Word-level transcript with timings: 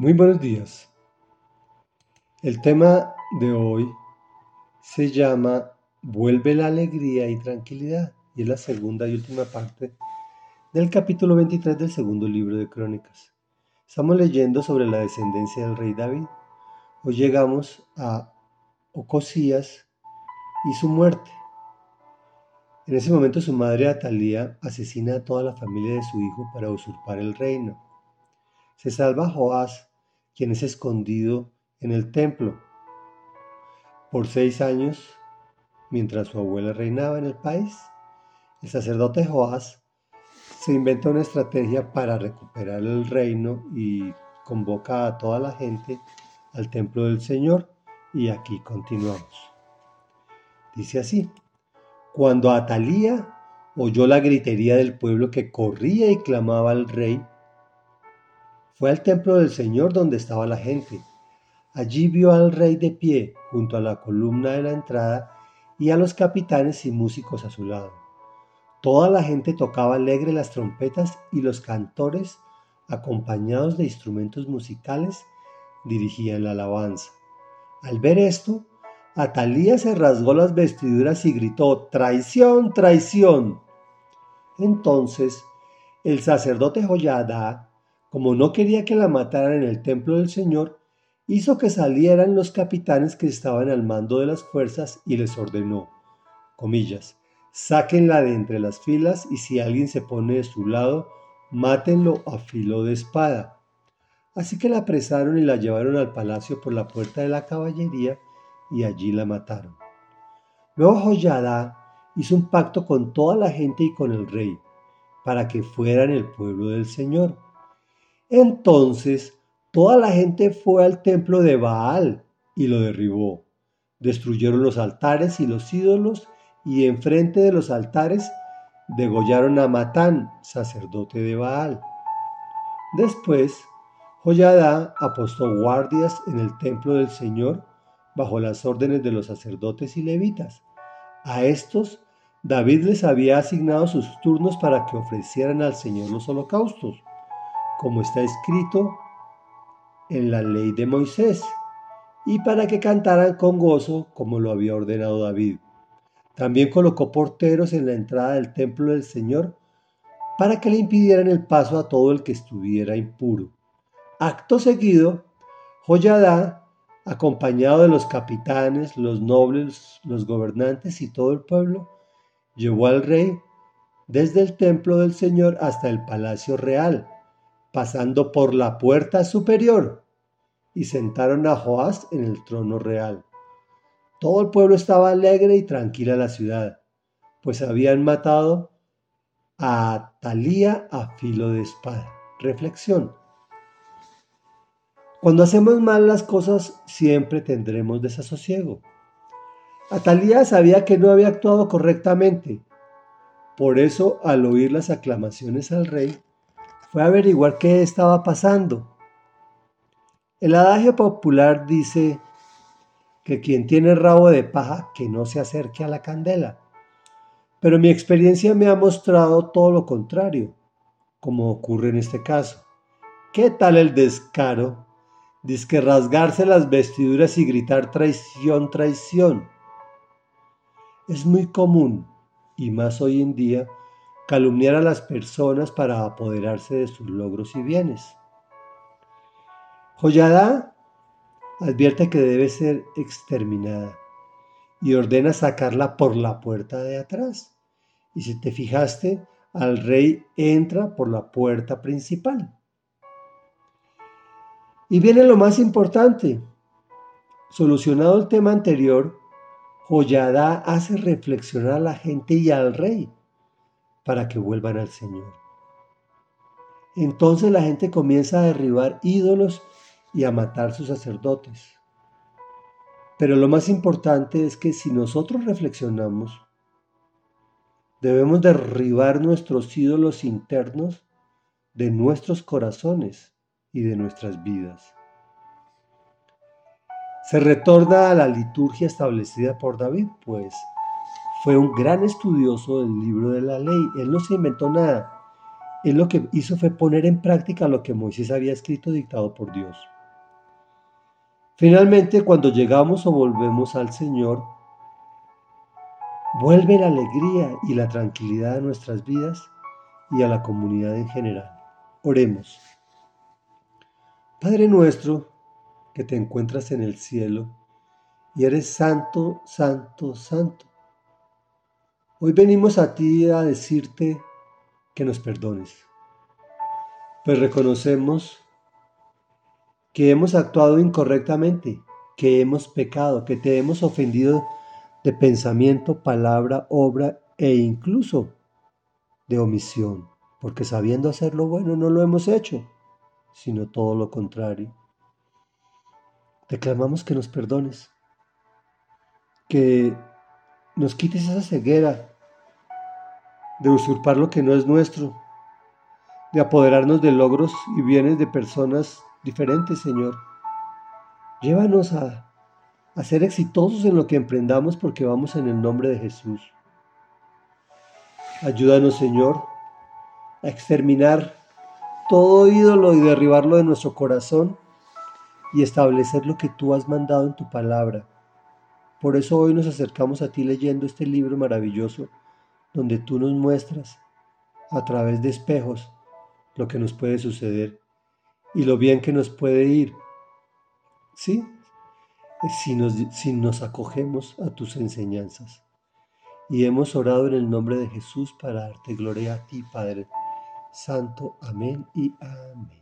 Muy 0.00 0.14
buenos 0.14 0.40
días. 0.40 0.90
El 2.42 2.62
tema 2.62 3.12
de 3.38 3.52
hoy 3.52 3.86
se 4.80 5.10
llama 5.10 5.72
Vuelve 6.00 6.54
la 6.54 6.68
alegría 6.68 7.28
y 7.28 7.38
tranquilidad 7.38 8.14
y 8.34 8.40
es 8.40 8.48
la 8.48 8.56
segunda 8.56 9.06
y 9.06 9.12
última 9.12 9.44
parte 9.44 9.94
del 10.72 10.88
capítulo 10.88 11.36
23 11.36 11.76
del 11.76 11.90
segundo 11.90 12.26
libro 12.26 12.56
de 12.56 12.66
Crónicas. 12.66 13.34
Estamos 13.86 14.16
leyendo 14.16 14.62
sobre 14.62 14.86
la 14.86 15.00
descendencia 15.00 15.66
del 15.66 15.76
rey 15.76 15.92
David. 15.92 16.24
Hoy 17.04 17.14
llegamos 17.16 17.86
a 17.98 18.32
Ocosías 18.92 19.86
y 20.64 20.72
su 20.80 20.88
muerte. 20.88 21.30
En 22.86 22.96
ese 22.96 23.12
momento 23.12 23.42
su 23.42 23.52
madre 23.52 23.86
Atalía 23.86 24.58
asesina 24.62 25.16
a 25.16 25.24
toda 25.24 25.42
la 25.42 25.52
familia 25.52 25.96
de 25.96 26.02
su 26.04 26.18
hijo 26.22 26.50
para 26.54 26.70
usurpar 26.70 27.18
el 27.18 27.34
reino. 27.34 27.78
Se 28.76 28.90
salva 28.90 29.28
Joás 29.28 29.89
quien 30.40 30.52
es 30.52 30.62
escondido 30.62 31.52
en 31.80 31.92
el 31.92 32.12
templo. 32.12 32.58
Por 34.10 34.26
seis 34.26 34.62
años, 34.62 35.14
mientras 35.90 36.28
su 36.28 36.38
abuela 36.38 36.72
reinaba 36.72 37.18
en 37.18 37.26
el 37.26 37.34
país, 37.34 37.76
el 38.62 38.70
sacerdote 38.70 39.26
Joás 39.26 39.82
se 40.60 40.72
inventa 40.72 41.10
una 41.10 41.20
estrategia 41.20 41.92
para 41.92 42.16
recuperar 42.16 42.78
el 42.78 43.06
reino 43.06 43.66
y 43.76 44.14
convoca 44.46 45.06
a 45.06 45.18
toda 45.18 45.40
la 45.40 45.52
gente 45.52 46.00
al 46.54 46.70
templo 46.70 47.04
del 47.04 47.20
Señor 47.20 47.70
y 48.14 48.30
aquí 48.30 48.62
continuamos. 48.62 49.52
Dice 50.74 51.00
así, 51.00 51.30
cuando 52.14 52.50
Atalía 52.50 53.28
oyó 53.76 54.06
la 54.06 54.20
gritería 54.20 54.76
del 54.76 54.96
pueblo 54.96 55.30
que 55.30 55.52
corría 55.52 56.10
y 56.10 56.16
clamaba 56.16 56.70
al 56.70 56.88
rey, 56.88 57.22
fue 58.80 58.88
al 58.88 59.02
templo 59.02 59.36
del 59.36 59.50
Señor 59.50 59.92
donde 59.92 60.16
estaba 60.16 60.46
la 60.46 60.56
gente. 60.56 61.02
Allí 61.74 62.08
vio 62.08 62.32
al 62.32 62.50
rey 62.50 62.76
de 62.76 62.90
pie 62.90 63.34
junto 63.50 63.76
a 63.76 63.80
la 63.80 64.00
columna 64.00 64.52
de 64.52 64.62
la 64.62 64.70
entrada 64.70 65.36
y 65.78 65.90
a 65.90 65.98
los 65.98 66.14
capitanes 66.14 66.86
y 66.86 66.90
músicos 66.90 67.44
a 67.44 67.50
su 67.50 67.66
lado. 67.66 67.92
Toda 68.80 69.10
la 69.10 69.22
gente 69.22 69.52
tocaba 69.52 69.96
alegre 69.96 70.32
las 70.32 70.50
trompetas 70.50 71.18
y 71.30 71.42
los 71.42 71.60
cantores, 71.60 72.38
acompañados 72.88 73.76
de 73.76 73.84
instrumentos 73.84 74.48
musicales, 74.48 75.26
dirigían 75.84 76.44
la 76.44 76.52
alabanza. 76.52 77.10
Al 77.82 78.00
ver 78.00 78.18
esto, 78.18 78.64
Atalía 79.14 79.76
se 79.76 79.94
rasgó 79.94 80.32
las 80.32 80.54
vestiduras 80.54 81.26
y 81.26 81.32
gritó, 81.32 81.88
Traición, 81.92 82.72
traición. 82.72 83.60
Entonces 84.58 85.44
el 86.02 86.22
sacerdote 86.22 86.82
Joyada 86.82 87.69
como 88.10 88.34
no 88.34 88.52
quería 88.52 88.84
que 88.84 88.96
la 88.96 89.08
mataran 89.08 89.54
en 89.54 89.62
el 89.62 89.82
templo 89.82 90.18
del 90.18 90.28
Señor, 90.28 90.78
hizo 91.28 91.58
que 91.58 91.70
salieran 91.70 92.34
los 92.34 92.50
capitanes 92.50 93.14
que 93.14 93.28
estaban 93.28 93.70
al 93.70 93.84
mando 93.84 94.18
de 94.18 94.26
las 94.26 94.42
fuerzas 94.42 95.00
y 95.06 95.16
les 95.16 95.38
ordenó, 95.38 95.88
comillas, 96.56 97.16
sáquenla 97.52 98.20
de 98.22 98.34
entre 98.34 98.58
las 98.58 98.80
filas 98.80 99.28
y 99.30 99.36
si 99.36 99.60
alguien 99.60 99.86
se 99.86 100.02
pone 100.02 100.34
de 100.34 100.44
su 100.44 100.66
lado, 100.66 101.08
mátenlo 101.52 102.22
a 102.26 102.38
filo 102.38 102.82
de 102.82 102.94
espada. 102.94 103.60
Así 104.34 104.58
que 104.58 104.68
la 104.68 104.78
apresaron 104.78 105.38
y 105.38 105.42
la 105.42 105.56
llevaron 105.56 105.96
al 105.96 106.12
palacio 106.12 106.60
por 106.60 106.72
la 106.72 106.88
puerta 106.88 107.20
de 107.20 107.28
la 107.28 107.46
caballería 107.46 108.18
y 108.72 108.82
allí 108.82 109.12
la 109.12 109.24
mataron. 109.24 109.76
Luego 110.74 111.00
Joyada 111.00 112.10
hizo 112.16 112.34
un 112.34 112.50
pacto 112.50 112.86
con 112.86 113.12
toda 113.12 113.36
la 113.36 113.50
gente 113.50 113.84
y 113.84 113.94
con 113.94 114.12
el 114.12 114.26
rey, 114.26 114.58
para 115.24 115.46
que 115.46 115.62
fueran 115.62 116.10
el 116.10 116.24
pueblo 116.24 116.70
del 116.70 116.86
Señor 116.86 117.36
entonces 118.30 119.34
toda 119.72 119.96
la 119.96 120.12
gente 120.12 120.50
fue 120.52 120.84
al 120.84 121.02
templo 121.02 121.40
de 121.42 121.56
Baal 121.56 122.24
y 122.56 122.68
lo 122.68 122.80
derribó. 122.80 123.44
Destruyeron 123.98 124.62
los 124.62 124.78
altares 124.78 125.40
y 125.40 125.46
los 125.46 125.74
ídolos 125.74 126.28
y 126.64 126.86
enfrente 126.86 127.40
de 127.40 127.52
los 127.52 127.70
altares 127.70 128.30
degollaron 128.96 129.58
a 129.58 129.68
Matán, 129.68 130.30
sacerdote 130.42 131.20
de 131.20 131.36
Baal. 131.36 131.80
Después, 132.96 133.64
Joyada 134.22 134.94
apostó 135.00 135.60
guardias 135.60 136.20
en 136.26 136.38
el 136.38 136.56
templo 136.58 136.94
del 136.94 137.08
Señor 137.10 137.64
bajo 138.16 138.40
las 138.40 138.64
órdenes 138.64 139.02
de 139.02 139.12
los 139.12 139.26
sacerdotes 139.26 139.96
y 139.96 140.02
levitas. 140.02 140.62
A 141.24 141.44
estos 141.44 142.00
David 142.42 142.84
les 142.84 143.04
había 143.04 143.38
asignado 143.38 143.86
sus 143.86 144.06
turnos 144.22 144.56
para 144.56 144.86
que 144.86 144.96
ofrecieran 144.96 145.62
al 145.62 145.74
Señor 145.74 146.10
los 146.10 146.28
holocaustos 146.28 147.02
como 147.80 148.02
está 148.02 148.20
escrito 148.20 148.98
en 150.10 150.30
la 150.30 150.42
ley 150.42 150.72
de 150.72 150.84
Moisés, 150.84 151.42
y 152.26 152.38
para 152.40 152.66
que 152.66 152.78
cantaran 152.78 153.36
con 153.36 153.58
gozo 153.58 154.08
como 154.12 154.38
lo 154.38 154.50
había 154.50 154.74
ordenado 154.74 155.22
David. 155.22 155.56
También 156.34 156.68
colocó 156.68 157.10
porteros 157.10 157.72
en 157.72 157.86
la 157.86 157.92
entrada 157.92 158.34
del 158.34 158.52
templo 158.52 158.92
del 158.92 159.02
Señor 159.02 159.56
para 160.36 160.60
que 160.60 160.68
le 160.68 160.76
impidieran 160.76 161.28
el 161.28 161.46
paso 161.46 161.78
a 161.78 161.88
todo 161.88 162.12
el 162.12 162.22
que 162.22 162.32
estuviera 162.32 162.96
impuro. 162.96 163.50
Acto 164.18 164.58
seguido, 164.58 165.24
Joyadá, 165.86 166.66
acompañado 167.06 167.80
de 167.80 167.88
los 167.88 168.04
capitanes, 168.04 168.98
los 168.98 169.22
nobles, 169.22 170.00
los 170.04 170.26
gobernantes 170.26 171.00
y 171.00 171.10
todo 171.10 171.32
el 171.32 171.40
pueblo, 171.40 171.88
llevó 172.56 172.88
al 172.88 173.02
rey 173.02 173.38
desde 174.06 174.42
el 174.42 174.58
templo 174.58 174.98
del 174.98 175.14
Señor 175.14 175.56
hasta 175.62 175.88
el 175.88 176.04
palacio 176.04 176.58
real, 176.58 177.06
pasando 177.72 178.32
por 178.32 178.54
la 178.54 178.78
puerta 178.78 179.24
superior, 179.24 180.04
y 180.74 180.84
sentaron 180.84 181.46
a 181.46 181.56
Joás 181.56 182.06
en 182.12 182.24
el 182.24 182.44
trono 182.44 182.78
real. 182.78 183.24
Todo 184.20 184.42
el 184.42 184.50
pueblo 184.50 184.74
estaba 184.74 185.10
alegre 185.10 185.56
y 185.56 185.62
tranquila 185.62 186.16
la 186.16 186.28
ciudad, 186.28 186.80
pues 187.42 187.62
habían 187.62 188.04
matado 188.04 188.70
a 189.58 190.12
Talía 190.20 190.88
a 190.90 191.16
filo 191.16 191.50
de 191.50 191.62
espada. 191.62 192.10
Reflexión. 192.38 193.12
Cuando 195.20 195.42
hacemos 195.42 195.80
mal 195.80 196.06
las 196.06 196.22
cosas, 196.22 196.82
siempre 196.86 197.42
tendremos 197.42 198.00
desasosiego. 198.00 198.80
Atalía 199.90 200.44
sabía 200.46 200.84
que 200.86 200.96
no 200.96 201.10
había 201.10 201.28
actuado 201.28 201.68
correctamente. 201.68 202.62
Por 203.56 203.78
eso, 203.78 204.20
al 204.24 204.46
oír 204.46 204.72
las 204.72 204.88
aclamaciones 204.88 205.72
al 205.72 205.84
rey, 205.84 206.22
fue 206.90 207.02
a 207.02 207.06
averiguar 207.06 207.58
qué 207.58 207.82
estaba 207.82 208.22
pasando. 208.22 208.96
El 210.40 210.54
adagio 210.54 210.96
popular 210.96 211.66
dice 211.66 212.18
que 213.24 213.40
quien 213.40 213.66
tiene 213.66 213.94
rabo 213.94 214.30
de 214.30 214.42
paja 214.42 214.90
que 214.94 215.08
no 215.08 215.24
se 215.24 215.38
acerque 215.38 215.84
a 215.84 215.88
la 215.88 216.02
candela. 216.02 216.58
Pero 217.60 217.78
mi 217.78 217.90
experiencia 217.90 218.54
me 218.54 218.66
ha 218.66 218.74
mostrado 218.74 219.50
todo 219.50 219.70
lo 219.70 219.86
contrario, 219.86 220.54
como 221.20 221.50
ocurre 221.50 221.90
en 221.90 221.98
este 221.98 222.22
caso. 222.22 222.64
¿Qué 223.32 223.50
tal 223.50 223.76
el 223.76 223.94
descaro? 223.94 224.86
Dice 225.42 225.68
que 225.68 225.80
rasgarse 225.80 226.44
las 226.44 226.70
vestiduras 226.70 227.38
y 227.38 227.44
gritar 227.44 227.90
traición, 227.90 228.70
traición. 228.70 229.48
Es 231.06 231.24
muy 231.24 231.46
común, 231.46 232.06
y 232.56 232.70
más 232.70 233.00
hoy 233.00 233.22
en 233.22 233.34
día, 233.34 233.66
calumniar 234.30 234.76
a 234.76 234.80
las 234.80 235.00
personas 235.00 235.72
para 235.72 236.04
apoderarse 236.04 236.76
de 236.76 236.86
sus 236.86 237.10
logros 237.10 237.56
y 237.56 237.62
bienes. 237.64 238.16
Joyada 239.96 240.76
advierte 241.58 242.08
que 242.08 242.20
debe 242.20 242.48
ser 242.48 242.84
exterminada 242.96 243.98
y 244.80 244.94
ordena 244.94 245.32
sacarla 245.32 245.96
por 245.96 246.14
la 246.14 246.38
puerta 246.38 246.80
de 246.80 246.98
atrás. 246.98 247.56
Y 248.14 248.22
si 248.22 248.40
te 248.40 248.52
fijaste, 248.52 249.20
al 249.52 249.78
rey 249.78 250.24
entra 250.36 250.94
por 250.94 251.10
la 251.10 251.32
puerta 251.32 251.82
principal. 251.82 252.56
Y 254.88 255.00
viene 255.00 255.24
lo 255.24 255.36
más 255.36 255.58
importante. 255.58 256.40
Solucionado 257.50 258.16
el 258.16 258.28
tema 258.28 258.52
anterior, 258.52 259.18
Joyada 259.88 260.58
hace 260.58 260.96
reflexionar 260.96 261.72
a 261.72 261.80
la 261.80 261.94
gente 261.94 262.34
y 262.34 262.52
al 262.52 262.74
rey 262.74 263.12
para 264.10 264.26
que 264.26 264.40
vuelvan 264.40 264.76
al 264.76 264.88
Señor. 264.88 265.32
Entonces 266.96 267.52
la 267.52 267.62
gente 267.62 267.92
comienza 267.92 268.40
a 268.40 268.46
derribar 268.46 268.98
ídolos 269.04 269.62
y 270.12 270.24
a 270.24 270.32
matar 270.32 270.74
sus 270.74 270.88
sacerdotes. 270.88 271.78
Pero 273.20 273.36
lo 273.36 273.46
más 273.46 273.68
importante 273.68 274.44
es 274.44 274.56
que 274.56 274.72
si 274.72 274.90
nosotros 274.90 275.44
reflexionamos, 275.44 276.44
debemos 278.02 278.40
derribar 278.40 279.20
nuestros 279.20 279.78
ídolos 279.78 280.24
internos 280.24 281.06
de 281.72 281.92
nuestros 281.92 282.42
corazones 282.42 283.32
y 283.72 283.82
de 283.82 283.94
nuestras 283.94 284.42
vidas. 284.42 284.92
Se 287.30 287.38
retorna 287.38 288.10
a 288.10 288.14
la 288.16 288.26
liturgia 288.26 288.88
establecida 288.88 289.56
por 289.56 289.78
David, 289.78 290.08
pues 290.24 290.52
fue 291.42 291.56
un 291.56 291.72
gran 291.72 292.04
estudioso 292.04 292.80
del 292.80 293.00
libro 293.00 293.30
de 293.30 293.40
la 293.40 293.58
ley. 293.58 293.88
Él 293.96 294.10
no 294.10 294.20
se 294.20 294.34
inventó 294.34 294.68
nada. 294.68 295.10
Él 295.84 295.96
lo 295.96 296.08
que 296.08 296.28
hizo 296.32 296.56
fue 296.56 296.70
poner 296.70 297.06
en 297.06 297.22
práctica 297.22 297.66
lo 297.66 297.82
que 297.82 297.94
Moisés 297.94 298.30
había 298.30 298.52
escrito 298.52 298.90
dictado 298.90 299.32
por 299.32 299.50
Dios. 299.52 299.76
Finalmente, 301.56 302.22
cuando 302.22 302.50
llegamos 302.50 303.06
o 303.06 303.12
volvemos 303.12 303.74
al 303.76 303.92
Señor, 303.92 304.42
vuelve 306.40 306.78
la 306.78 306.86
alegría 306.86 307.50
y 307.68 307.74
la 307.74 307.88
tranquilidad 307.88 308.58
a 308.58 308.60
nuestras 308.60 309.04
vidas 309.04 309.50
y 310.10 310.22
a 310.22 310.28
la 310.28 310.42
comunidad 310.42 310.96
en 310.96 311.08
general. 311.08 311.50
Oremos. 312.02 312.58
Padre 314.40 314.68
nuestro, 314.68 315.28
que 315.92 316.04
te 316.04 316.16
encuentras 316.16 316.70
en 316.72 316.82
el 316.82 316.96
cielo, 316.96 317.48
y 318.34 318.44
eres 318.44 318.72
santo, 318.72 319.42
santo, 319.44 320.14
santo. 320.14 320.69
Hoy 322.22 322.32
venimos 322.32 322.76
a 322.76 322.94
ti 322.94 323.30
a 323.30 323.40
decirte 323.40 324.20
que 324.94 325.06
nos 325.06 325.18
perdones, 325.18 325.86
pues 327.24 327.38
reconocemos 327.38 328.38
que 329.94 330.10
hemos 330.10 330.34
actuado 330.34 330.78
incorrectamente, 330.78 331.82
que 332.18 332.42
hemos 332.42 332.68
pecado, 332.68 333.24
que 333.24 333.36
te 333.36 333.56
hemos 333.56 333.82
ofendido 333.82 334.46
de 335.02 335.14
pensamiento, 335.14 336.02
palabra, 336.02 336.66
obra 336.68 337.20
e 337.38 337.54
incluso 337.54 338.34
de 339.26 339.38
omisión, 339.38 340.10
porque 340.42 340.64
sabiendo 340.64 341.08
hacer 341.08 341.34
lo 341.34 341.46
bueno 341.46 341.74
no 341.74 341.88
lo 341.88 342.02
hemos 342.02 342.28
hecho 342.28 342.68
sino 343.32 343.70
todo 343.70 343.94
lo 343.94 344.10
contrario. 344.10 344.74
Te 346.48 346.58
clamamos 346.58 347.04
que 347.04 347.14
nos 347.14 347.28
perdones, 347.28 347.90
que 349.48 349.96
nos 350.76 350.94
quites 350.94 351.28
esa 351.28 351.42
ceguera 351.42 352.09
de 353.60 353.68
usurpar 353.68 354.16
lo 354.16 354.30
que 354.30 354.42
no 354.42 354.54
es 354.54 354.66
nuestro, 354.66 355.14
de 356.32 356.40
apoderarnos 356.40 357.00
de 357.00 357.12
logros 357.12 357.52
y 357.76 357.82
bienes 357.82 358.18
de 358.18 358.26
personas 358.26 359.02
diferentes, 359.22 359.80
Señor. 359.80 360.16
Llévanos 361.42 361.92
a, 361.92 362.30
a 362.94 363.04
ser 363.04 363.22
exitosos 363.22 363.84
en 363.84 363.96
lo 363.96 364.06
que 364.06 364.16
emprendamos 364.16 364.76
porque 364.76 365.04
vamos 365.04 365.36
en 365.36 365.48
el 365.48 365.60
nombre 365.60 365.88
de 365.90 365.98
Jesús. 365.98 366.40
Ayúdanos, 368.42 368.96
Señor, 368.96 369.42
a 370.42 370.48
exterminar 370.48 371.36
todo 372.08 372.48
ídolo 372.48 372.94
y 372.94 373.00
derribarlo 373.00 373.56
de 373.56 373.64
nuestro 373.64 373.94
corazón 373.94 374.56
y 375.52 375.62
establecer 375.62 376.24
lo 376.24 376.38
que 376.38 376.48
tú 376.48 376.74
has 376.74 376.88
mandado 376.88 377.26
en 377.26 377.36
tu 377.36 377.50
palabra. 377.50 378.06
Por 379.00 379.16
eso 379.16 379.38
hoy 379.38 379.52
nos 379.52 379.66
acercamos 379.66 380.22
a 380.22 380.32
ti 380.32 380.44
leyendo 380.44 380.86
este 380.86 381.04
libro 381.06 381.36
maravilloso 381.36 382.08
donde 382.72 382.98
tú 382.98 383.18
nos 383.18 383.32
muestras 383.32 383.98
a 384.70 384.84
través 384.84 385.22
de 385.22 385.30
espejos 385.30 385.90
lo 386.56 386.68
que 386.68 386.78
nos 386.78 386.92
puede 386.92 387.18
suceder 387.18 387.80
y 388.54 388.64
lo 388.64 388.78
bien 388.78 389.00
que 389.00 389.12
nos 389.12 389.28
puede 389.28 389.64
ir. 389.64 389.94
¿Sí? 391.16 391.44
Si 392.62 392.74
nos, 392.74 392.94
si 393.12 393.32
nos 393.32 393.62
acogemos 393.62 394.38
a 394.40 394.50
tus 394.50 394.76
enseñanzas. 394.76 395.62
Y 396.48 396.64
hemos 396.64 396.96
orado 396.96 397.28
en 397.28 397.34
el 397.34 397.50
nombre 397.50 397.76
de 397.76 397.88
Jesús 397.88 398.34
para 398.40 398.68
darte 398.68 398.94
gloria 398.94 399.34
a 399.34 399.46
ti, 399.46 399.62
Padre 399.72 400.08
Santo. 400.72 401.36
Amén 401.42 401.86
y 401.94 402.12
amén. 402.20 402.79